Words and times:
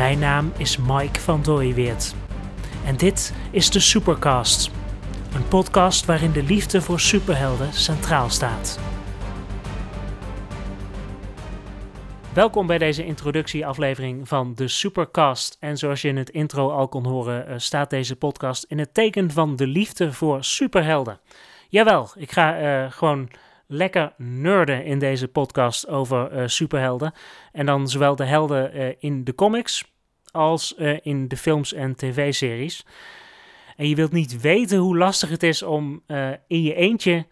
Mijn 0.00 0.18
naam 0.18 0.52
is 0.56 0.76
Mike 0.76 1.20
van 1.20 1.42
Dooyeweert. 1.42 2.14
En 2.84 2.96
dit 2.96 3.34
is 3.50 3.70
de 3.70 3.80
Supercast. 3.80 4.70
Een 5.34 5.48
podcast 5.48 6.04
waarin 6.04 6.32
de 6.32 6.42
liefde 6.42 6.80
voor 6.80 7.00
superhelden 7.00 7.72
centraal 7.72 8.30
staat. 8.30 8.78
Welkom 12.34 12.66
bij 12.66 12.78
deze 12.78 13.04
introductieaflevering 13.04 14.28
van 14.28 14.54
de 14.54 14.68
Supercast. 14.68 15.56
En 15.58 15.78
zoals 15.78 16.02
je 16.02 16.08
in 16.08 16.16
het 16.16 16.30
intro 16.30 16.70
al 16.70 16.88
kon 16.88 17.06
horen, 17.06 17.46
eh, 17.46 17.54
staat 17.58 17.90
deze 17.90 18.16
podcast 18.16 18.64
in 18.64 18.78
het 18.78 18.94
teken 18.94 19.30
van 19.30 19.56
de 19.56 19.66
liefde 19.66 20.12
voor 20.12 20.44
superhelden. 20.44 21.20
Jawel, 21.68 22.08
ik 22.16 22.32
ga 22.32 22.60
uh, 22.60 22.90
gewoon 22.90 23.28
lekker 23.72 24.12
nerden 24.16 24.84
in 24.84 24.98
deze 24.98 25.28
podcast 25.28 25.88
over 25.88 26.32
uh, 26.32 26.46
superhelden. 26.46 27.12
En 27.52 27.66
dan 27.66 27.88
zowel 27.88 28.16
de 28.16 28.24
helden 28.24 28.76
uh, 28.76 28.92
in 28.98 29.24
de 29.24 29.34
comics 29.34 29.92
als 30.30 30.74
uh, 30.78 30.98
in 31.02 31.28
de 31.28 31.36
films 31.36 31.72
en 31.72 31.94
tv-series. 31.94 32.86
En 33.76 33.88
je 33.88 33.94
wilt 33.94 34.12
niet 34.12 34.40
weten 34.40 34.78
hoe 34.78 34.96
lastig 34.96 35.28
het 35.28 35.42
is 35.42 35.62
om 35.62 36.02
in 36.46 36.62
je 36.62 36.74
eentje 36.74 37.26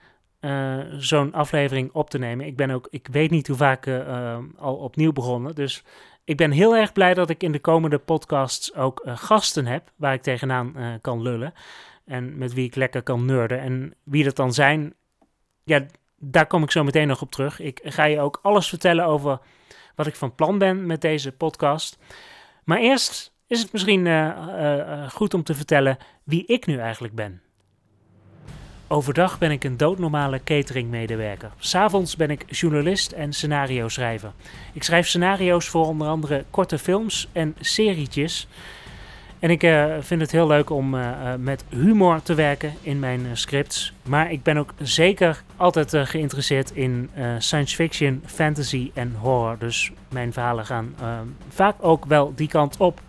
zo'n 0.98 1.32
aflevering 1.32 1.92
op 1.92 2.10
te 2.10 2.18
nemen. 2.18 2.46
Ik 2.46 2.56
ben 2.56 2.70
ook, 2.70 2.86
ik 2.90 3.08
weet 3.10 3.30
niet 3.30 3.46
hoe 3.46 3.56
vaak 3.56 3.88
al 4.56 4.76
opnieuw 4.76 5.12
begonnen. 5.12 5.54
Dus 5.54 5.84
ik 6.24 6.36
ben 6.36 6.50
heel 6.50 6.76
erg 6.76 6.92
blij 6.92 7.14
dat 7.14 7.30
ik 7.30 7.42
in 7.42 7.52
de 7.52 7.60
komende 7.60 7.98
podcasts 7.98 8.74
ook 8.74 9.02
gasten 9.04 9.66
heb 9.66 9.92
waar 9.96 10.14
ik 10.14 10.22
tegenaan 10.22 10.98
kan 11.00 11.22
lullen. 11.22 11.52
En 12.04 12.38
met 12.38 12.52
wie 12.52 12.66
ik 12.66 12.74
lekker 12.74 13.02
kan 13.02 13.24
nerden. 13.24 13.60
En 13.60 13.94
wie 14.02 14.24
dat 14.24 14.36
dan 14.36 14.52
zijn, 14.52 14.94
ja, 15.64 15.86
daar 16.18 16.46
kom 16.46 16.62
ik 16.62 16.70
zo 16.70 16.84
meteen 16.84 17.08
nog 17.08 17.22
op 17.22 17.30
terug. 17.30 17.60
Ik 17.60 17.80
ga 17.84 18.04
je 18.04 18.20
ook 18.20 18.38
alles 18.42 18.68
vertellen 18.68 19.04
over 19.04 19.38
wat 19.94 20.06
ik 20.06 20.16
van 20.16 20.34
plan 20.34 20.58
ben 20.58 20.86
met 20.86 21.00
deze 21.00 21.32
podcast. 21.32 21.98
Maar 22.64 22.78
eerst 22.78 23.32
is 23.46 23.60
het 23.60 23.72
misschien 23.72 24.06
uh, 24.06 24.26
uh, 24.58 25.10
goed 25.10 25.34
om 25.34 25.42
te 25.42 25.54
vertellen 25.54 25.98
wie 26.24 26.46
ik 26.46 26.66
nu 26.66 26.78
eigenlijk 26.78 27.14
ben. 27.14 27.42
Overdag 28.90 29.38
ben 29.38 29.50
ik 29.50 29.64
een 29.64 29.76
doodnormale 29.76 30.40
cateringmedewerker. 30.44 31.50
S'avonds 31.58 32.16
ben 32.16 32.30
ik 32.30 32.44
journalist 32.54 33.12
en 33.12 33.32
scenario 33.32 33.88
schrijver. 33.88 34.32
Ik 34.72 34.82
schrijf 34.82 35.06
scenario's 35.06 35.68
voor 35.68 35.86
onder 35.86 36.08
andere 36.08 36.44
korte 36.50 36.78
films 36.78 37.28
en 37.32 37.54
serietjes. 37.60 38.48
En 39.38 39.50
ik 39.50 39.62
uh, 39.62 39.94
vind 40.00 40.20
het 40.20 40.32
heel 40.32 40.46
leuk 40.46 40.70
om 40.70 40.94
uh, 40.94 41.00
uh, 41.00 41.34
met 41.38 41.64
humor 41.68 42.22
te 42.22 42.34
werken 42.34 42.74
in 42.82 42.98
mijn 42.98 43.26
scripts. 43.32 43.92
Maar 44.02 44.32
ik 44.32 44.42
ben 44.42 44.56
ook 44.56 44.72
zeker 44.82 45.42
altijd 45.56 45.96
geïnteresseerd 46.08 46.70
in 46.70 47.10
science 47.38 47.74
fiction, 47.74 48.22
fantasy 48.26 48.90
en 48.94 49.14
horror. 49.18 49.56
Dus 49.58 49.92
mijn 50.08 50.32
verhalen 50.32 50.66
gaan 50.66 50.94
vaak 51.48 51.74
ook 51.80 52.04
wel 52.04 52.32
die 52.34 52.48
kant 52.48 52.76
op. 52.76 53.00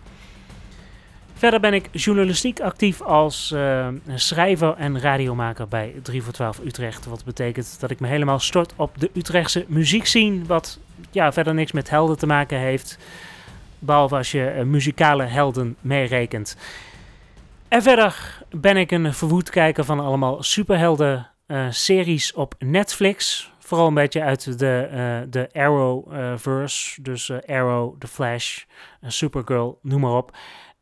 Verder 1.34 1.60
ben 1.60 1.74
ik 1.74 1.88
journalistiek 1.92 2.60
actief 2.60 3.02
als 3.02 3.54
schrijver 4.14 4.74
en 4.76 5.00
radiomaker 5.00 5.68
bij 5.68 5.94
3 6.02 6.22
voor 6.22 6.32
12 6.32 6.60
Utrecht. 6.64 7.06
Wat 7.06 7.24
betekent 7.24 7.80
dat 7.80 7.90
ik 7.90 8.00
me 8.00 8.06
helemaal 8.06 8.38
stort 8.38 8.72
op 8.76 9.00
de 9.00 9.10
Utrechtse 9.14 9.64
muziekscene. 9.68 10.44
Wat 10.46 10.78
ja, 11.10 11.32
verder 11.32 11.54
niks 11.54 11.72
met 11.72 11.90
helden 11.90 12.18
te 12.18 12.26
maken 12.26 12.58
heeft. 12.58 12.98
Behalve 13.80 14.16
als 14.16 14.30
je 14.30 14.54
uh, 14.56 14.62
muzikale 14.62 15.24
helden 15.24 15.76
meerekent. 15.80 16.56
En 17.68 17.82
verder 17.82 18.42
ben 18.50 18.76
ik 18.76 18.90
een 18.90 19.14
verwoed 19.14 19.50
kijker 19.50 19.84
van 19.84 20.00
allemaal 20.00 20.42
superhelden 20.42 21.30
uh, 21.46 21.66
series 21.70 22.32
op 22.32 22.54
Netflix. 22.58 23.50
Vooral 23.58 23.86
een 23.86 23.94
beetje 23.94 24.22
uit 24.22 24.58
de, 24.58 24.88
uh, 24.92 25.30
de 25.30 25.48
Arrowverse. 25.52 27.02
dus 27.02 27.30
Arrow, 27.46 27.98
The 27.98 28.08
Flash, 28.08 28.64
Supergirl, 29.06 29.78
noem 29.82 30.00
maar 30.00 30.16
op. 30.16 30.36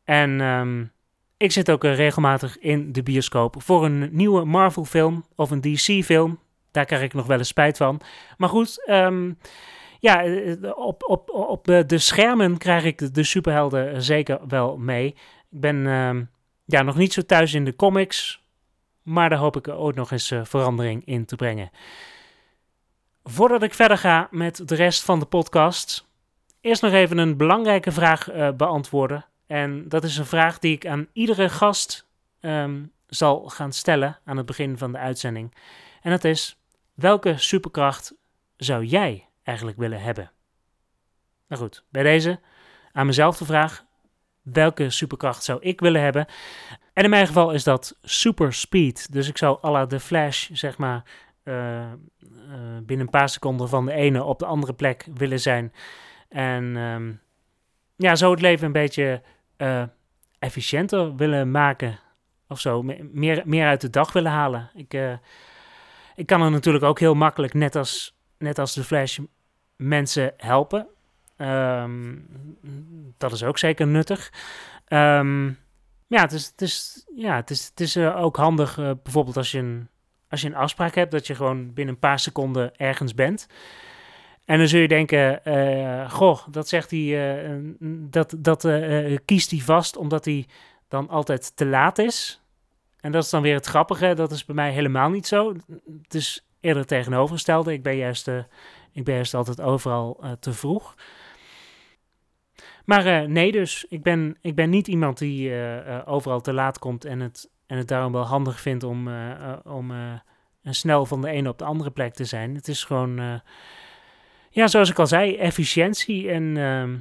En 0.04 0.40
um, 0.40 0.92
ik 1.36 1.52
zit 1.52 1.70
ook 1.70 1.84
regelmatig 1.84 2.58
in 2.58 2.92
de 2.92 3.02
bioscoop 3.02 3.62
voor 3.62 3.84
een 3.84 4.08
nieuwe 4.12 4.44
Marvel 4.44 4.84
film 4.84 5.24
of 5.36 5.50
een 5.50 5.60
DC 5.60 6.04
film. 6.04 6.38
Daar 6.70 6.84
krijg 6.84 7.02
ik 7.02 7.14
nog 7.14 7.26
wel 7.26 7.38
eens 7.38 7.48
spijt 7.48 7.76
van. 7.76 8.00
Maar 8.36 8.48
goed, 8.48 8.88
um, 8.90 9.38
ja, 9.98 10.24
op, 10.72 11.02
op, 11.06 11.30
op 11.30 11.64
de 11.64 11.98
schermen 11.98 12.58
krijg 12.58 12.84
ik 12.84 13.14
de, 13.14 13.22
superhelden 13.22 14.02
zeker 14.02 14.40
wel 14.48 14.76
mee. 14.76 15.06
Ik 15.50 15.60
ben 15.60 15.76
uh, 15.76 16.20
ja, 16.64 16.82
nog 16.82 16.96
niet 16.96 17.12
zo 17.12 17.22
thuis 17.22 17.54
in 17.54 17.64
de 17.64 17.76
comics, 17.76 18.42
maar 19.02 19.28
daar 19.28 19.38
hoop 19.38 19.56
ik 19.56 19.68
ooit 19.68 19.96
nog 19.96 20.10
eens 20.10 20.30
uh, 20.30 20.44
verandering 20.44 21.04
in 21.04 21.24
te 21.24 21.36
brengen. 21.36 21.70
Voordat 23.24 23.62
ik 23.62 23.74
verder 23.74 23.98
ga 23.98 24.28
met 24.30 24.68
de 24.68 24.74
rest 24.74 25.02
van 25.02 25.18
de 25.18 25.26
podcast, 25.26 26.08
eerst 26.60 26.82
nog 26.82 26.92
even 26.92 27.18
een 27.18 27.36
belangrijke 27.36 27.92
vraag 27.92 28.32
uh, 28.32 28.50
beantwoorden. 28.50 29.26
En 29.46 29.88
dat 29.88 30.04
is 30.04 30.16
een 30.16 30.26
vraag 30.26 30.58
die 30.58 30.74
ik 30.74 30.86
aan 30.86 31.06
iedere 31.12 31.48
gast 31.48 32.06
um, 32.40 32.92
zal 33.06 33.48
gaan 33.48 33.72
stellen 33.72 34.18
aan 34.24 34.36
het 34.36 34.46
begin 34.46 34.78
van 34.78 34.92
de 34.92 34.98
uitzending. 34.98 35.54
En 36.02 36.10
dat 36.10 36.24
is: 36.24 36.58
welke 36.94 37.34
superkracht 37.36 38.14
zou 38.56 38.84
jij 38.84 39.27
eigenlijk 39.48 39.78
willen 39.78 40.00
hebben? 40.00 40.30
Nou 41.48 41.62
goed, 41.62 41.84
bij 41.90 42.02
deze 42.02 42.40
aan 42.92 43.06
mezelf 43.06 43.36
de 43.36 43.44
vraag: 43.44 43.84
welke 44.42 44.90
superkracht 44.90 45.44
zou 45.44 45.60
ik 45.62 45.80
willen 45.80 46.02
hebben? 46.02 46.26
En 46.92 47.04
in 47.04 47.10
mijn 47.10 47.26
geval 47.26 47.52
is 47.52 47.64
dat 47.64 47.98
super 48.02 48.52
speed. 48.52 49.12
Dus 49.12 49.28
ik 49.28 49.38
zou 49.38 49.58
à 49.64 49.70
la 49.70 49.86
de 49.86 50.00
Flash, 50.00 50.48
zeg 50.52 50.78
maar, 50.78 51.02
uh, 51.44 51.54
uh, 51.54 51.88
binnen 52.82 53.06
een 53.06 53.10
paar 53.12 53.28
seconden 53.28 53.68
van 53.68 53.86
de 53.86 53.92
ene 53.92 54.24
op 54.24 54.38
de 54.38 54.46
andere 54.46 54.72
plek 54.72 55.06
willen 55.14 55.40
zijn. 55.40 55.72
En 56.28 56.76
um, 56.76 57.20
ja, 57.96 58.16
zo 58.16 58.30
het 58.30 58.40
leven 58.40 58.66
een 58.66 58.72
beetje 58.72 59.22
uh, 59.56 59.82
efficiënter 60.38 61.16
willen 61.16 61.50
maken. 61.50 61.98
Of 62.48 62.60
zo, 62.60 62.82
meer, 63.12 63.42
meer 63.44 63.66
uit 63.66 63.80
de 63.80 63.90
dag 63.90 64.12
willen 64.12 64.32
halen. 64.32 64.70
Ik, 64.74 64.94
ik 66.14 66.26
kan 66.26 66.42
er 66.42 66.50
natuurlijk 66.50 66.84
ook 66.84 66.98
heel 66.98 67.14
makkelijk, 67.14 67.54
net 67.54 67.76
als, 67.76 68.18
net 68.38 68.58
als 68.58 68.74
de 68.74 68.84
Flash, 68.84 69.18
mensen 69.78 70.32
helpen. 70.36 70.86
Um, 71.36 72.26
dat 73.16 73.32
is 73.32 73.42
ook 73.42 73.58
zeker 73.58 73.86
nuttig. 73.86 74.32
Um, 74.88 75.58
ja, 76.06 76.20
het 76.20 76.32
is, 76.32 76.46
het 76.46 76.62
is, 76.62 77.06
ja, 77.14 77.36
het 77.36 77.50
is, 77.50 77.66
het 77.66 77.80
is 77.80 77.96
uh, 77.96 78.22
ook 78.22 78.36
handig, 78.36 78.78
uh, 78.78 78.90
bijvoorbeeld 79.02 79.36
als 79.36 79.50
je, 79.50 79.58
een, 79.58 79.88
als 80.28 80.40
je 80.40 80.46
een 80.46 80.54
afspraak 80.54 80.94
hebt, 80.94 81.10
dat 81.10 81.26
je 81.26 81.34
gewoon 81.34 81.72
binnen 81.72 81.94
een 81.94 82.00
paar 82.00 82.18
seconden 82.18 82.76
ergens 82.76 83.14
bent. 83.14 83.46
En 84.44 84.58
dan 84.58 84.68
zul 84.68 84.80
je 84.80 84.88
denken, 84.88 85.40
uh, 85.44 86.10
goh, 86.10 86.46
dat 86.50 86.68
zegt 86.68 86.90
hij, 86.90 87.60
dat, 88.10 88.34
dat 88.38 88.68
kiest 89.24 89.50
hij 89.50 89.60
vast 89.60 89.96
omdat 89.96 90.24
hij 90.24 90.46
dan 90.88 91.08
altijd 91.08 91.56
te 91.56 91.66
laat 91.66 91.98
is. 91.98 92.42
En 93.00 93.12
dat 93.12 93.24
is 93.24 93.30
dan 93.30 93.42
weer 93.42 93.54
het 93.54 93.66
grappige, 93.66 94.14
dat 94.14 94.30
is 94.30 94.44
bij 94.44 94.54
mij 94.54 94.72
helemaal 94.72 95.10
niet 95.10 95.26
zo. 95.26 95.54
Het 96.02 96.14
is 96.14 96.46
eerder 96.60 96.86
tegenovergestelde. 96.86 97.72
Ik 97.72 97.82
ben 97.82 97.96
juist 97.96 98.30
ik 98.92 99.04
ben 99.04 99.14
juist 99.14 99.34
altijd 99.34 99.60
overal 99.60 100.20
uh, 100.22 100.32
te 100.32 100.52
vroeg. 100.52 100.94
Maar 102.84 103.06
uh, 103.06 103.28
nee, 103.28 103.52
dus 103.52 103.84
ik 103.88 104.02
ben, 104.02 104.36
ik 104.40 104.54
ben 104.54 104.70
niet 104.70 104.88
iemand 104.88 105.18
die 105.18 105.50
uh, 105.50 106.02
overal 106.04 106.40
te 106.40 106.52
laat 106.52 106.78
komt 106.78 107.04
en 107.04 107.20
het, 107.20 107.50
en 107.66 107.76
het 107.76 107.88
daarom 107.88 108.12
wel 108.12 108.26
handig 108.26 108.60
vindt 108.60 108.84
om, 108.84 109.08
om 109.64 109.92
snel 110.62 111.06
van 111.06 111.20
de 111.20 111.28
ene 111.28 111.48
op 111.48 111.58
de 111.58 111.64
andere 111.64 111.90
plek 111.90 112.14
te 112.14 112.24
zijn. 112.24 112.54
Het 112.54 112.68
is 112.68 112.84
gewoon, 112.84 113.40
ja, 114.50 114.66
zoals 114.66 114.90
ik 114.90 114.98
al 114.98 115.06
zei, 115.06 115.36
efficiëntie. 115.36 116.30
En 116.30 116.56
ehm, 116.56 116.96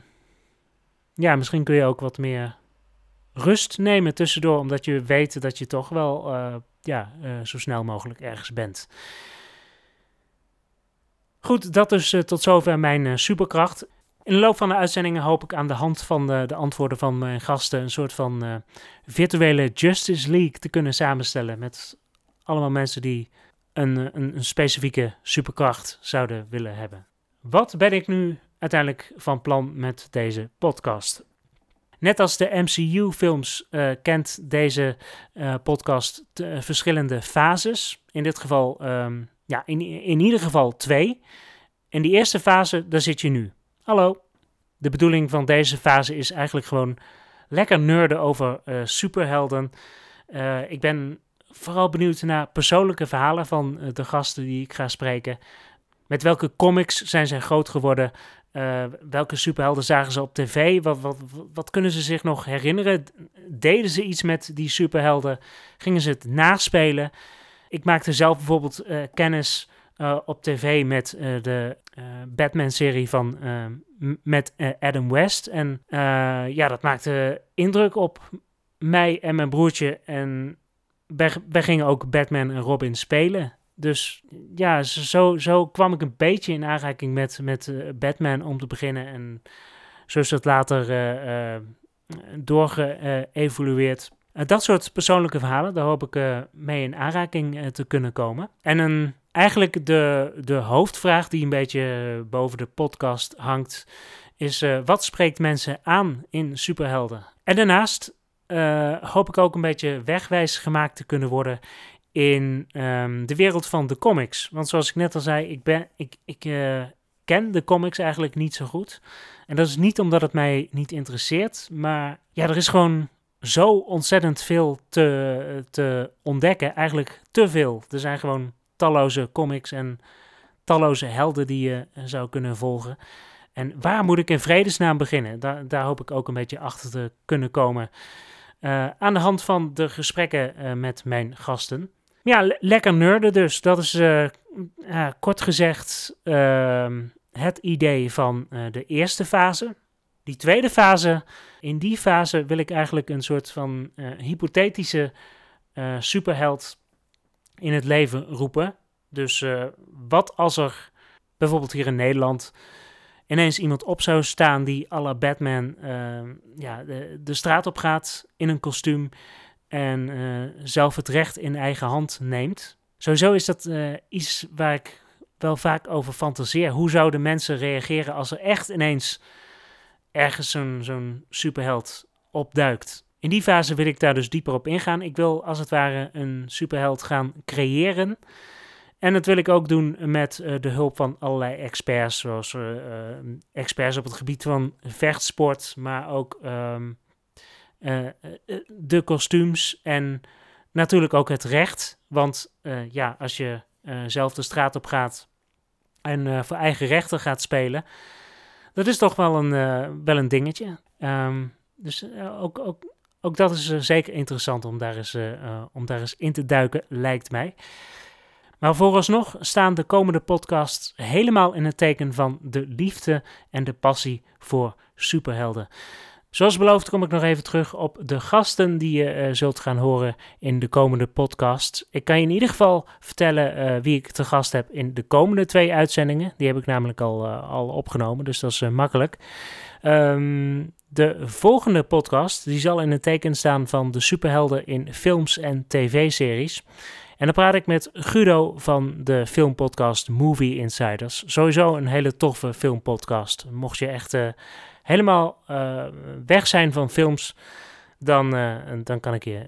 ja, 1.14 1.36
misschien 1.36 1.64
kun 1.64 1.76
je 1.76 1.84
ook 1.84 2.00
wat 2.00 2.18
meer 2.18 2.56
rust 3.34 3.78
nemen 3.78 4.14
tussendoor, 4.14 4.60
omdat 4.60 4.86
je 4.86 5.02
weet 5.02 5.42
dat 5.42 5.58
je 5.58 5.68
toch 5.68 5.90
wel 5.90 6.34
ja, 6.82 7.12
zo 7.44 7.58
snel 7.58 7.84
mogelijk 7.84 8.20
ergens 8.20 8.54
bent. 8.54 8.88
Goed, 11.40 11.74
dat 11.74 11.92
is 11.92 12.14
uh, 12.14 12.22
tot 12.22 12.42
zover 12.42 12.80
mijn 12.80 13.06
uh, 13.06 13.16
superkracht. 13.16 13.88
In 14.24 14.34
de 14.34 14.40
loop 14.40 14.58
van 14.58 14.70
de 14.70 14.76
uitzendingen 14.76 15.22
hoop 15.22 15.44
ik 15.44 15.54
aan 15.54 15.68
de 15.68 15.74
hand 15.74 16.02
van 16.02 16.28
de, 16.28 16.44
de 16.48 16.56
antwoorden 16.56 16.98
van 16.98 17.18
mijn 17.18 17.42
gasten 17.42 17.82
een 17.82 17.92
soort 17.92 18.14
van 18.14 18.64
virtuele 19.06 19.68
Justice 19.74 20.30
League 20.32 20.52
te 20.52 20.70
kunnen 20.70 20.94
samenstellen. 20.94 21.60
Met 21.60 21.98
allemaal 22.44 22.70
mensen 22.70 23.02
die 23.02 23.30
een, 23.74 23.98
een, 23.98 24.36
een, 24.36 24.46
specifieke 24.46 25.14
superkracht 25.22 25.98
zouden 26.02 26.48
willen 26.50 26.76
hebben. 26.76 27.08
Wat 27.42 27.78
ben 27.78 27.92
ik 27.92 28.08
nu 28.08 28.40
uiteindelijk 28.60 29.12
van 29.16 29.42
plan 29.42 29.80
met 29.80 30.08
deze 30.12 30.50
podcast? 30.58 31.26
Net 32.00 32.20
als 32.20 32.38
de 32.38 32.50
MCU-films 32.54 33.68
kent 34.02 34.50
deze 34.50 34.98
podcast 35.64 36.24
verschillende 36.60 37.22
fases. 37.22 38.04
In 38.12 38.24
dit 38.24 38.40
geval 38.40 38.86
um, 38.86 39.30
ja, 39.48 39.64
in, 39.66 39.82
in 39.82 40.20
ieder 40.20 40.40
geval 40.40 40.76
twee. 40.76 41.22
In 41.90 42.02
die 42.02 42.12
eerste 42.12 42.40
fase, 42.40 42.88
daar 42.88 43.02
zit 43.02 43.22
je 43.22 43.30
nu. 43.30 43.52
Hallo. 43.82 44.22
De 44.78 44.90
bedoeling 44.90 45.30
van 45.30 45.46
deze 45.46 45.78
fase 45.78 46.16
is 46.16 46.32
eigenlijk 46.32 46.66
gewoon 46.66 46.98
lekker 47.50 47.80
nerden 47.80 48.20
over 48.20 48.60
uh, 48.66 48.82
superhelden. 48.84 49.72
Uh, 50.30 50.72
ik 50.72 50.80
ben 50.80 51.20
vooral 51.50 51.90
benieuwd 51.90 52.22
naar 52.22 52.48
persoonlijke 52.48 53.06
verhalen 53.06 53.46
van 53.46 53.78
uh, 53.82 53.90
de 53.94 54.06
gasten 54.06 54.44
die 54.44 54.64
ik 54.64 54.74
ga 54.74 54.88
spreken. 54.88 55.38
Met 56.08 56.24
welke 56.24 56.52
comics 56.56 57.02
zijn 57.02 57.28
zij 57.28 57.40
groot 57.40 57.70
geworden? 57.70 58.12
welke 59.10 59.36
superhelden 59.36 59.84
zagen 59.84 60.12
ze 60.12 60.22
op 60.22 60.34
tv? 60.34 60.82
Wat, 60.84 61.00
wat, 61.00 61.18
wat 61.54 61.70
kunnen 61.70 61.92
ze 61.92 62.02
zich 62.02 62.24
nog 62.24 62.46
herinneren? 62.46 63.04
Deden 63.48 63.90
ze 63.90 64.04
iets 64.04 64.22
met 64.22 64.52
die 64.54 64.70
superhelden? 64.70 65.40
Gingen 65.78 66.02
ze 66.02 66.10
het 66.10 66.26
naspelen? 66.26 67.12
Ik 67.70 67.84
maakte 67.84 68.14
zelf 68.14 68.38
bijvoorbeeld 68.38 68.86
kennis 69.14 69.70
op 70.26 70.42
tv 70.42 70.86
met 70.86 71.18
de 71.42 71.78
Batman-serie 72.28 73.10
van 73.10 73.38
met 74.24 74.54
Adam 74.80 75.10
West. 75.10 75.48
En 75.48 75.84
ja, 76.50 76.68
dat 76.68 76.82
maakte 76.82 77.42
indruk 77.54 77.96
op 77.96 78.30
mij 78.78 79.20
en 79.22 79.36
mijn 79.36 79.50
broertje. 79.50 80.00
En 80.06 80.58
wij, 81.08 81.64
gingen 81.64 81.86
ook 81.86 82.10
Batman 82.10 82.52
en 82.52 82.60
Robin 82.60 82.96
spelen. 82.96 83.54
Dus 83.76 84.24
ja, 84.56 84.84
zo, 84.84 85.38
zo 85.38 85.68
kwam 85.68 85.94
ik 85.94 86.02
een 86.02 86.14
beetje 86.18 86.54
in 86.54 86.66
aanraking 86.66 87.14
met, 87.14 87.40
met 87.42 87.74
Batman 87.96 88.42
om 88.42 88.58
te 88.58 88.68
beginnen. 88.68 89.08
En 89.08 89.42
zo 90.06 90.20
is 90.20 90.32
het 90.32 90.46
later 90.46 90.90
uh, 90.90 91.62
doorgeëvolueerd. 92.36 94.12
Dat 94.46 94.64
soort 94.64 94.94
persoonlijke 94.94 95.40
verhalen, 95.40 95.74
daar 95.74 95.86
hoop 95.86 96.04
ik 96.04 96.46
mee 96.52 96.84
in 96.84 96.96
aanraking 96.96 97.72
te 97.72 97.86
kunnen 97.86 98.14
komen. 98.14 98.50
En 98.62 98.78
een, 98.78 99.14
eigenlijk 99.32 99.86
de, 99.86 100.34
de 100.44 100.54
hoofdvraag 100.54 101.28
die 101.28 101.44
een 101.44 101.50
beetje 101.50 102.26
boven 102.30 102.58
de 102.58 102.66
podcast 102.66 103.34
hangt, 103.38 103.88
is 104.36 104.66
wat 104.86 105.04
spreekt 105.04 105.40
mensen 105.40 105.80
aan 105.84 106.24
in 106.30 106.58
superhelden? 106.58 107.26
En 107.44 107.56
daarnaast 107.56 108.14
hoop 109.02 109.28
ik 109.28 109.38
ook 109.38 109.56
een 109.56 109.62
beetje 109.62 110.02
wegwijs 110.06 110.58
gemaakt 110.58 110.96
te 110.96 111.06
kunnen 111.06 111.30
worden 111.30 111.60
in 112.12 112.70
um, 112.72 113.26
de 113.26 113.36
wereld 113.36 113.68
van 113.68 113.88
de 113.88 113.98
comics. 113.98 114.50
Want 114.52 114.68
zoals 114.68 114.90
ik 114.90 114.96
net 114.96 115.16
al 115.16 115.22
zei, 115.22 115.48
ik, 115.48 115.64
ben, 115.64 115.88
ik, 115.96 116.16
ik 116.26 116.40
ken 117.26 117.52
de 117.52 117.64
comics 117.64 117.98
eigenlijk 117.98 118.36
niet 118.36 118.56
zo 118.56 118.66
goed. 118.66 119.02
En 119.48 119.56
dat 119.56 119.68
is 119.68 119.78
niet 119.78 120.00
omdat 120.00 120.22
het 120.22 120.34
mij 120.34 120.68
niet 120.72 120.92
interesseert, 120.92 121.70
maar 121.72 122.20
ja, 122.32 122.44
er 122.44 122.58
is 122.58 122.68
gewoon 122.68 123.10
zo 123.42 123.78
ontzettend 123.78 124.42
veel 124.42 124.80
te, 124.90 125.64
te 125.70 126.12
ontdekken. 126.22 126.76
Eigenlijk 126.76 127.22
te 127.32 127.48
veel. 127.48 127.84
Er 127.90 128.00
zijn 128.00 128.20
gewoon 128.20 128.54
talloze 128.76 129.30
comics 129.32 129.72
en 129.72 130.00
talloze 130.64 131.06
helden 131.06 131.48
die 131.48 131.70
je 131.70 131.88
zou 132.06 132.30
kunnen 132.30 132.58
volgen. 132.58 132.98
En 133.54 133.74
waar 133.82 134.04
moet 134.04 134.18
ik 134.18 134.30
in 134.30 134.40
vredesnaam 134.40 134.98
beginnen? 134.98 135.40
Daar, 135.40 135.68
daar 135.68 135.84
hoop 135.84 136.02
ik 136.02 136.12
ook 136.12 136.28
een 136.28 136.34
beetje 136.34 136.60
achter 136.60 136.92
te 136.92 137.12
kunnen 137.26 137.52
komen. 137.52 137.90
Uh, 138.62 138.88
aan 139.00 139.14
de 139.14 139.20
hand 139.20 139.44
van 139.44 139.72
de 139.74 139.90
gesprekken 139.90 140.54
uh, 140.60 140.74
met 140.74 141.06
mijn 141.06 141.36
gasten. 141.36 141.92
Ja, 142.24 142.56
lekker 142.60 142.94
nerden 142.94 143.34
dus. 143.34 143.62
Dat 143.62 143.78
is 143.78 143.94
uh, 143.94 144.28
kort 145.20 145.42
gezegd 145.42 146.16
ehm, 146.24 147.04
het 147.32 147.58
idee 147.58 148.12
van 148.12 148.48
de 148.72 148.86
eerste 148.86 149.26
fase. 149.26 149.76
Die 150.28 150.36
tweede 150.36 150.70
fase, 150.70 151.24
in 151.60 151.80
die 151.80 151.98
fase 151.98 152.46
wil 152.46 152.58
ik 152.58 152.72
eigenlijk 152.72 153.10
een 153.10 153.22
soort 153.22 153.52
van 153.52 153.90
uh, 153.96 154.12
hypothetische 154.18 155.14
superheld 156.00 156.78
in 157.58 157.74
het 157.74 157.84
leven 157.84 158.24
roepen. 158.24 158.76
Dus 159.10 159.46
wat 160.08 160.36
als 160.36 160.58
er 160.58 160.92
bijvoorbeeld 161.38 161.72
hier 161.72 161.88
in 161.88 161.96
Nederland 161.96 162.54
ineens 163.28 163.60
iemand 163.60 163.84
op 163.84 164.02
zou 164.02 164.24
staan 164.24 164.64
die 164.64 164.94
à 164.94 165.02
la 165.02 165.16
Batman 165.16 165.76
ja, 166.58 166.84
de, 166.84 167.20
de 167.24 167.34
straat 167.34 167.66
op 167.66 167.78
gaat 167.78 168.26
in 168.38 168.50
een 168.50 168.60
kostuum 168.60 169.10
en 169.68 170.10
zelf 170.64 170.96
het 170.96 171.08
recht 171.08 171.38
in 171.38 171.56
eigen 171.56 171.88
hand 171.88 172.20
neemt. 172.22 172.78
Sowieso 172.98 173.34
is 173.34 173.46
dat 173.46 173.70
iets 174.10 174.48
waar 174.56 174.74
ik 174.74 175.02
wel 175.38 175.58
vaak 175.58 175.88
over 175.90 176.14
fantaseer. 176.14 176.72
Hoe 176.72 176.90
zouden 176.90 177.22
mensen 177.22 177.58
reageren 177.58 178.14
als 178.14 178.32
er 178.32 178.40
echt 178.40 178.70
ineens 178.70 179.22
ergens 180.18 180.52
zo'n 180.80 181.26
superheld 181.30 182.10
opduikt? 182.32 183.06
In 183.20 183.30
die 183.30 183.42
fase 183.42 183.76
wil 183.76 183.86
ik 183.86 184.00
daar 184.00 184.14
dus 184.14 184.30
dieper 184.30 184.54
op 184.54 184.68
ingaan. 184.68 185.02
Ik 185.02 185.16
wil 185.16 185.46
als 185.46 185.60
het 185.60 185.70
ware 185.70 186.10
een 186.14 186.44
superheld 186.46 187.04
gaan 187.04 187.34
creëren. 187.46 188.18
En 189.00 189.14
dat 189.14 189.26
wil 189.26 189.38
ik 189.38 189.50
ook 189.50 189.68
doen 189.68 189.98
met 190.00 190.40
uh, 190.42 190.56
de 190.60 190.70
hulp 190.70 190.96
van 190.96 191.16
allerlei 191.20 191.56
experts, 191.56 192.20
zoals 192.20 192.54
uh, 192.54 192.72
experts 193.54 193.98
op 193.98 194.04
het 194.04 194.14
gebied 194.14 194.44
van 194.44 194.74
vechtsport, 194.82 195.74
maar 195.78 196.10
ook 196.10 196.40
uh, 196.44 196.76
de 198.68 199.02
kostuums 199.02 199.80
en 199.84 200.22
natuurlijk 200.72 201.14
ook 201.14 201.30
het 201.30 201.44
recht. 201.44 202.00
Want 202.08 202.54
ja, 202.90 203.16
als 203.20 203.38
je 203.38 203.62
zelf 204.08 204.34
de 204.34 204.42
straat 204.42 204.76
op 204.76 204.86
gaat 204.86 205.30
en 206.02 206.46
voor 206.46 206.58
eigen 206.58 206.88
rechten 206.88 207.20
gaat 207.20 207.42
spelen, 207.42 207.86
dat 208.78 208.88
is 208.88 208.98
toch 208.98 209.16
wel 209.16 209.36
een, 209.36 209.50
wel 210.04 210.18
een 210.18 210.28
dingetje. 210.28 210.78
Um, 211.00 211.54
dus 211.76 212.06
ook, 212.40 212.60
ook, 212.60 212.96
ook 213.22 213.38
dat 213.38 213.52
is 213.52 213.78
zeker 213.78 214.14
interessant 214.14 214.66
om 214.66 214.78
daar, 214.78 214.96
eens, 214.96 215.18
om 215.72 215.86
daar 215.86 216.00
eens 216.00 216.16
in 216.16 216.32
te 216.32 216.46
duiken, 216.46 216.84
lijkt 216.88 217.32
mij. 217.32 217.56
Maar 218.60 218.76
vooralsnog 218.76 219.36
staan 219.40 219.74
de 219.74 219.84
komende 219.84 220.20
podcasts 220.20 220.94
helemaal 220.96 221.54
in 221.54 221.66
het 221.66 221.78
teken 221.78 222.14
van 222.14 222.40
de 222.42 222.66
liefde 222.68 223.24
en 223.50 223.64
de 223.64 223.74
passie 223.74 224.24
voor 224.40 224.76
superhelden. 224.96 225.68
Zoals 226.38 226.58
beloofd 226.58 226.90
kom 226.90 227.04
ik 227.04 227.10
nog 227.10 227.24
even 227.24 227.44
terug 227.44 227.76
op 227.76 227.98
de 228.02 228.20
gasten 228.20 228.78
die 228.78 228.98
je 228.98 229.16
uh, 229.16 229.34
zult 229.34 229.60
gaan 229.60 229.78
horen 229.78 230.16
in 230.40 230.60
de 230.60 230.68
komende 230.68 231.08
podcast. 231.08 231.88
Ik 231.92 232.04
kan 232.04 232.18
je 232.18 232.24
in 232.24 232.30
ieder 232.30 232.50
geval 232.50 232.88
vertellen 233.00 233.58
uh, 233.58 233.82
wie 233.82 233.96
ik 233.96 234.12
te 234.12 234.24
gast 234.24 234.52
heb 234.52 234.70
in 234.72 234.94
de 234.94 235.04
komende 235.04 235.46
twee 235.46 235.74
uitzendingen. 235.74 236.34
Die 236.38 236.48
heb 236.48 236.58
ik 236.58 236.66
namelijk 236.66 237.02
al, 237.02 237.26
uh, 237.26 237.50
al 237.52 237.68
opgenomen, 237.68 238.26
dus 238.26 238.40
dat 238.40 238.52
is 238.52 238.60
makkelijk. 238.60 239.18
Um, 239.82 240.74
de 240.88 241.16
volgende 241.20 241.84
podcast 241.84 242.46
die 242.46 242.60
zal 242.60 242.82
in 242.82 242.92
het 242.92 243.02
teken 243.02 243.36
staan 243.36 243.68
van 243.68 243.92
de 243.92 244.00
superhelden 244.00 244.66
in 244.66 244.94
films 244.94 245.40
en 245.40 245.66
tv-series. 245.68 246.64
En 247.18 247.26
dan 247.26 247.34
praat 247.34 247.56
ik 247.56 247.66
met 247.66 247.90
Guido 247.94 248.54
van 248.58 248.94
de 248.98 249.26
filmpodcast 249.28 250.10
Movie 250.10 250.58
Insiders. 250.58 251.24
Sowieso 251.26 251.76
een 251.76 251.88
hele 251.88 252.18
toffe 252.18 252.54
filmpodcast. 252.54 253.46
Mocht 253.52 253.78
je 253.78 253.88
echt 253.88 254.18
helemaal 254.88 255.38
uh, 255.52 255.86
weg 256.26 256.48
zijn 256.48 256.74
van 256.74 256.90
films, 256.90 257.36
dan, 258.00 258.36
uh, 258.36 258.56
dan 258.84 259.00
kan 259.00 259.14
ik 259.14 259.24
je 259.24 259.46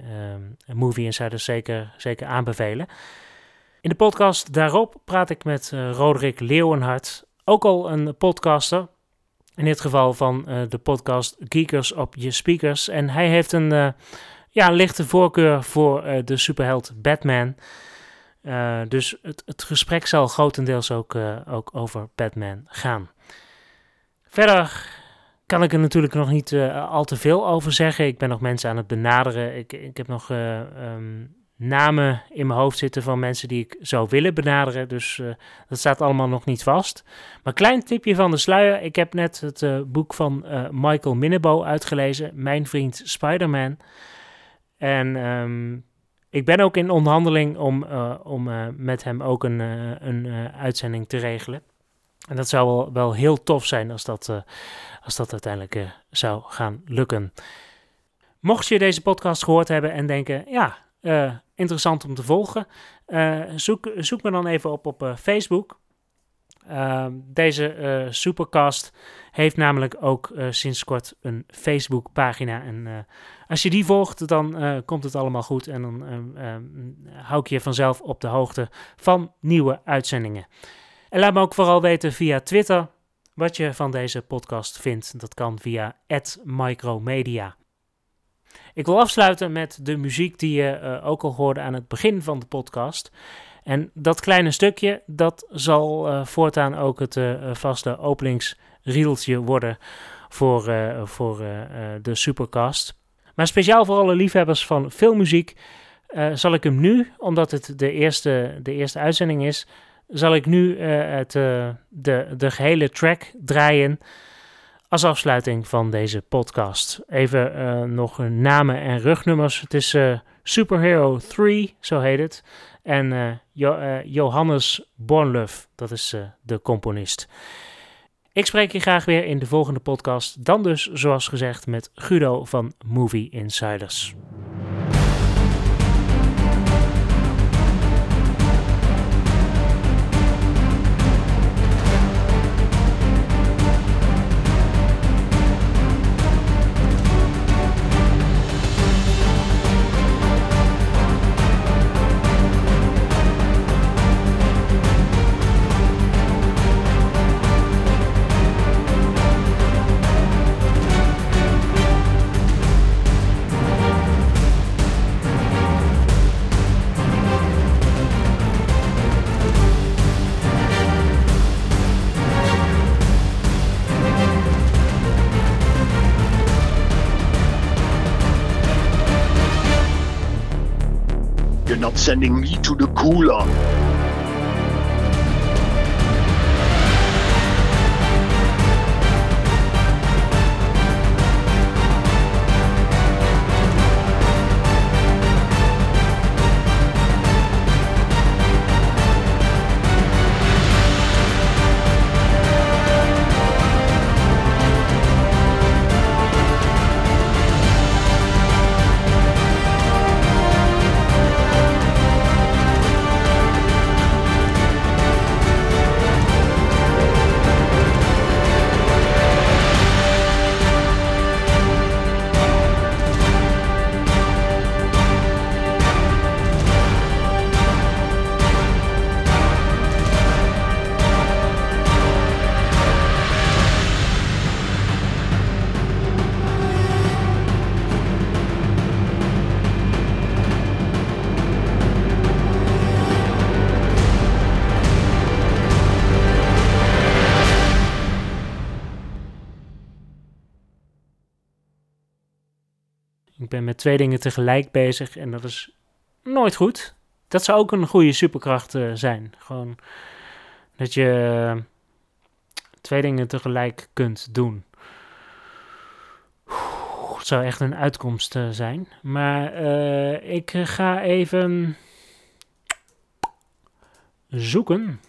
uh, 0.68 0.76
Movie 0.76 1.06
Insider 1.06 1.40
zeker, 1.40 1.94
zeker 1.98 2.28
aanbevelen. 2.28 2.88
In 3.82 3.90
de 3.90 3.96
podcast 3.96 4.54
daarop 4.54 4.96
praat 5.06 5.30
ik 5.30 5.44
met 5.44 5.72
Roderick 5.92 6.40
Leeuwenhart, 6.40 7.26
ook 7.44 7.66
al 7.66 7.92
een 7.92 8.18
podcaster. 8.18 8.88
In 9.56 9.66
dit 9.66 9.82
geval 9.82 10.14
van 10.14 10.46
de 10.70 10.78
podcast 10.78 11.36
Geekers 11.40 11.94
op 11.94 12.16
je 12.16 12.32
speakers. 12.32 12.88
En 12.88 13.10
hij 13.10 13.28
heeft 13.28 13.52
een 13.52 13.94
ja, 14.50 14.72
lichte 14.72 15.06
voorkeur 15.06 15.64
voor 15.64 16.04
de 16.26 16.38
superheld 16.38 16.92
Batman. 16.96 17.56
dus 18.88 19.18
het, 19.22 19.44
het 19.46 19.64
gesprek 19.64 20.06
zal 20.06 20.28
grotendeels 20.28 20.92
ook, 20.92 21.16
ook 21.48 21.70
over 21.74 22.10
Batman 22.16 22.62
gaan. 22.66 23.10
Verder 24.28 24.98
kan 25.50 25.64
ik 25.64 25.74
er 25.74 25.80
natuurlijk 25.80 26.14
nog 26.14 26.32
niet 26.32 26.52
uh, 26.52 26.90
al 26.92 27.04
te 27.04 27.16
veel 27.16 27.48
over 27.48 27.72
zeggen. 27.72 28.06
Ik 28.06 28.18
ben 28.18 28.30
nog 28.30 28.42
mensen 28.42 28.70
aan 28.70 28.78
het 28.78 28.88
benaderen. 28.88 29.58
Ik, 29.58 29.74
ik 29.74 29.98
heb 29.98 30.08
nog 30.08 30.30
uh, 30.30 30.60
um, 30.60 31.36
namen 31.56 32.22
in 32.30 32.48
mijn 32.48 32.60
hoofd 32.60 32.78
zitten 32.78 33.04
van 33.04 33.20
mensen 33.20 33.48
die 33.48 33.64
ik 33.64 33.76
zou 33.80 34.08
willen 34.10 34.34
benaderen. 34.34 34.88
Dus 34.88 35.18
uh, 35.18 35.34
dat 35.68 35.78
staat 35.78 36.02
allemaal 36.02 36.28
nog 36.28 36.46
niet 36.46 36.64
vast. 36.64 37.04
Maar 37.44 37.54
klein 37.54 37.84
tipje 37.84 38.16
van 38.16 38.32
de 38.32 38.38
sluier. 38.38 38.82
Ik 38.82 38.96
heb 38.96 39.14
net 39.14 39.40
het 39.40 39.92
boek 39.92 40.14
van 40.14 40.46
Michael 40.72 41.16
Minnebo 41.16 41.64
uitgelezen. 41.64 42.32
Mijn 42.34 42.68
vriend 42.68 43.02
Spider-Man. 43.04 43.78
En 44.78 45.16
um, 45.16 45.86
ik 46.30 46.46
ben 46.46 46.60
ook 46.60 46.78
in 46.78 46.90
onderhandeling 46.90 47.58
om, 47.58 47.84
om 48.24 48.50
met 48.76 49.04
hem 49.04 49.24
ook 49.24 49.44
een, 49.44 49.60
een 50.08 50.52
uitzending 50.52 51.08
te 51.08 51.18
regelen. 51.18 51.62
En 52.30 52.36
dat 52.36 52.50
zou 52.50 52.68
wel, 52.68 52.94
wel 52.94 53.14
heel 53.14 53.44
tof 53.44 53.66
zijn 53.66 53.92
als 53.92 54.04
dat, 54.04 54.28
uh, 54.30 54.38
als 55.04 55.16
dat 55.16 55.32
uiteindelijk 55.32 55.76
uh, 55.76 55.90
zou 56.10 56.42
gaan 56.46 56.82
lukken. 56.86 57.34
Mocht 58.40 58.68
je 58.68 58.80
deze 58.80 59.02
podcast 59.02 59.44
gehoord 59.44 59.68
hebben 59.68 59.92
en 59.92 60.06
denken, 60.06 60.44
ja, 60.48 60.78
uh, 61.02 61.34
interessant 61.56 62.06
om 62.06 62.16
te 62.16 62.24
volgen, 62.24 62.68
zoek, 63.56 63.92
zoek 63.98 64.22
me 64.24 64.32
dan 64.32 64.48
even 64.48 64.72
op 64.72 64.86
op 64.86 65.14
Facebook. 65.20 65.80
Ehm, 66.68 67.12
deze 67.26 68.08
Supercast 68.10 68.94
heeft 69.32 69.58
namelijk 69.58 69.96
ook 70.00 70.32
sinds 70.50 70.84
kort 70.84 71.16
een 71.22 71.44
Facebook-pagina. 71.48 72.64
En 72.64 73.08
als 73.48 73.64
je 73.64 73.70
die 73.70 73.86
volgt, 73.86 74.28
dan 74.28 74.84
komt 74.86 75.04
het 75.04 75.16
allemaal 75.16 75.44
goed. 75.44 75.68
En 75.68 75.82
dan 75.82 76.06
ehm, 76.38 76.64
hou 77.24 77.40
ik 77.40 77.48
je 77.48 77.62
vanzelf 77.62 78.02
op 78.02 78.22
de 78.22 78.28
hoogte 78.28 78.70
van 78.96 79.34
nieuwe 79.40 79.82
uitzendingen. 79.84 80.48
En 81.10 81.20
laat 81.20 81.34
me 81.34 81.40
ook 81.40 81.54
vooral 81.54 81.82
weten 81.82 82.14
via 82.14 82.40
Twitter 82.40 82.88
wat 83.34 83.58
je 83.58 83.74
van 83.74 83.92
deze 83.92 84.22
podcast 84.22 84.80
vindt. 84.80 85.20
Dat 85.20 85.34
kan 85.34 85.60
via 85.60 85.96
@micromedia. 86.44 87.56
Ik 88.74 88.86
wil 88.86 89.00
afsluiten 89.00 89.52
met 89.52 89.80
de 89.82 89.98
muziek 89.98 90.40
die 90.40 90.62
je 90.62 90.80
uh, 90.84 91.08
ook 91.08 91.24
al 91.24 91.34
hoorde 91.34 91.60
aan 91.60 91.74
het 91.74 91.88
begin 91.88 92.22
van 92.22 92.40
de 92.40 92.46
podcast. 92.46 93.12
En 93.64 93.92
dat 93.94 94.20
kleine 94.20 94.52
stukje, 94.52 95.02
dat 95.06 95.46
zal 95.50 96.08
uh, 96.08 96.26
voortaan 96.26 96.76
ook 96.76 97.00
het 97.00 97.16
uh, 97.16 97.54
vaste 97.54 97.98
openingszingetje 97.98 98.68
riedeltje 98.84 99.38
worden 99.38 99.78
voor, 100.30 100.68
eh, 100.68 101.06
voor 101.06 101.42
eh, 101.42 101.62
eh, 101.62 102.04
de 102.04 102.16
Supercast. 102.16 102.98
Maar 103.36 103.48
speciaal 103.48 103.86
voor 103.86 103.98
alle 103.98 104.16
liefhebbers 104.16 104.66
van 104.66 104.92
filmmuziek 104.92 105.56
eh, 106.08 106.30
zal 106.34 106.54
ik 106.54 106.64
hem 106.64 106.80
nu, 106.80 107.12
omdat 107.18 107.52
het 107.52 107.80
de 107.80 107.92
eerste, 107.92 108.60
de 108.62 108.74
eerste 108.74 109.00
uitzending 109.00 109.46
is, 109.46 109.68
zal 110.10 110.36
ik 110.36 110.46
nu 110.46 110.78
eh, 110.78 111.16
het, 111.16 111.36
eh, 111.36 111.70
de, 111.90 112.28
de 112.38 112.52
gehele 112.52 112.90
track 112.90 113.32
draaien 113.46 114.00
als 114.88 115.04
afsluiting 115.04 115.68
van 115.68 115.92
deze 115.92 116.22
podcast. 116.22 117.00
Even 117.08 117.56
eh, 117.56 117.82
nog 117.84 118.18
namen 118.18 118.82
en 118.82 119.00
rugnummers. 119.00 119.62
Het 119.62 119.74
is 119.74 119.96
Superhero 120.44 121.18
3, 121.18 121.76
zo 121.80 122.00
heet 122.00 122.20
het. 122.20 122.44
En 122.84 123.40
Jo- 123.52 124.02
Johannes 124.06 124.90
Bornluf, 124.96 125.68
dat 125.76 125.92
is 125.92 126.16
de 126.42 126.62
componist. 126.62 127.28
Ik 128.34 128.46
spreek 128.46 128.72
je 128.72 128.80
graag 128.80 129.06
weer 129.06 129.26
in 129.26 129.40
de 129.40 129.46
volgende 129.46 129.80
podcast. 129.80 130.46
Dan 130.46 130.64
dus, 130.64 130.86
zoals 130.94 131.28
gezegd, 131.28 131.68
met 131.68 131.92
Guido 131.94 132.46
van 132.46 132.74
Movie 132.86 133.30
Insiders. 133.30 134.16
Not 181.90 181.98
sending 181.98 182.40
me 182.40 182.56
to 182.58 182.76
the 182.76 182.86
cooler. 182.90 183.89
Ik 253.40 253.50
ben 253.50 253.64
met 253.64 253.78
twee 253.78 253.98
dingen 253.98 254.20
tegelijk 254.20 254.72
bezig 254.72 255.18
en 255.18 255.32
dat 255.32 255.44
is 255.44 255.72
nooit 256.24 256.56
goed. 256.56 256.96
Dat 257.28 257.44
zou 257.44 257.60
ook 257.60 257.72
een 257.72 257.88
goede 257.88 258.12
superkracht 258.12 258.76
eh, 258.76 258.92
zijn. 258.94 259.34
Gewoon 259.38 259.78
dat 260.76 260.94
je 260.94 261.40
eh, 261.56 261.62
twee 262.82 263.02
dingen 263.02 263.28
tegelijk 263.28 263.90
kunt 263.94 264.34
doen. 264.34 264.64
Het 267.18 267.28
zou 267.28 267.46
echt 267.46 267.60
een 267.60 267.76
uitkomst 267.76 268.36
eh, 268.36 268.50
zijn. 268.50 268.88
Maar 269.02 269.54
ik 270.24 270.52
ga 270.64 271.02
even 271.02 271.78
zoeken 274.28 275.00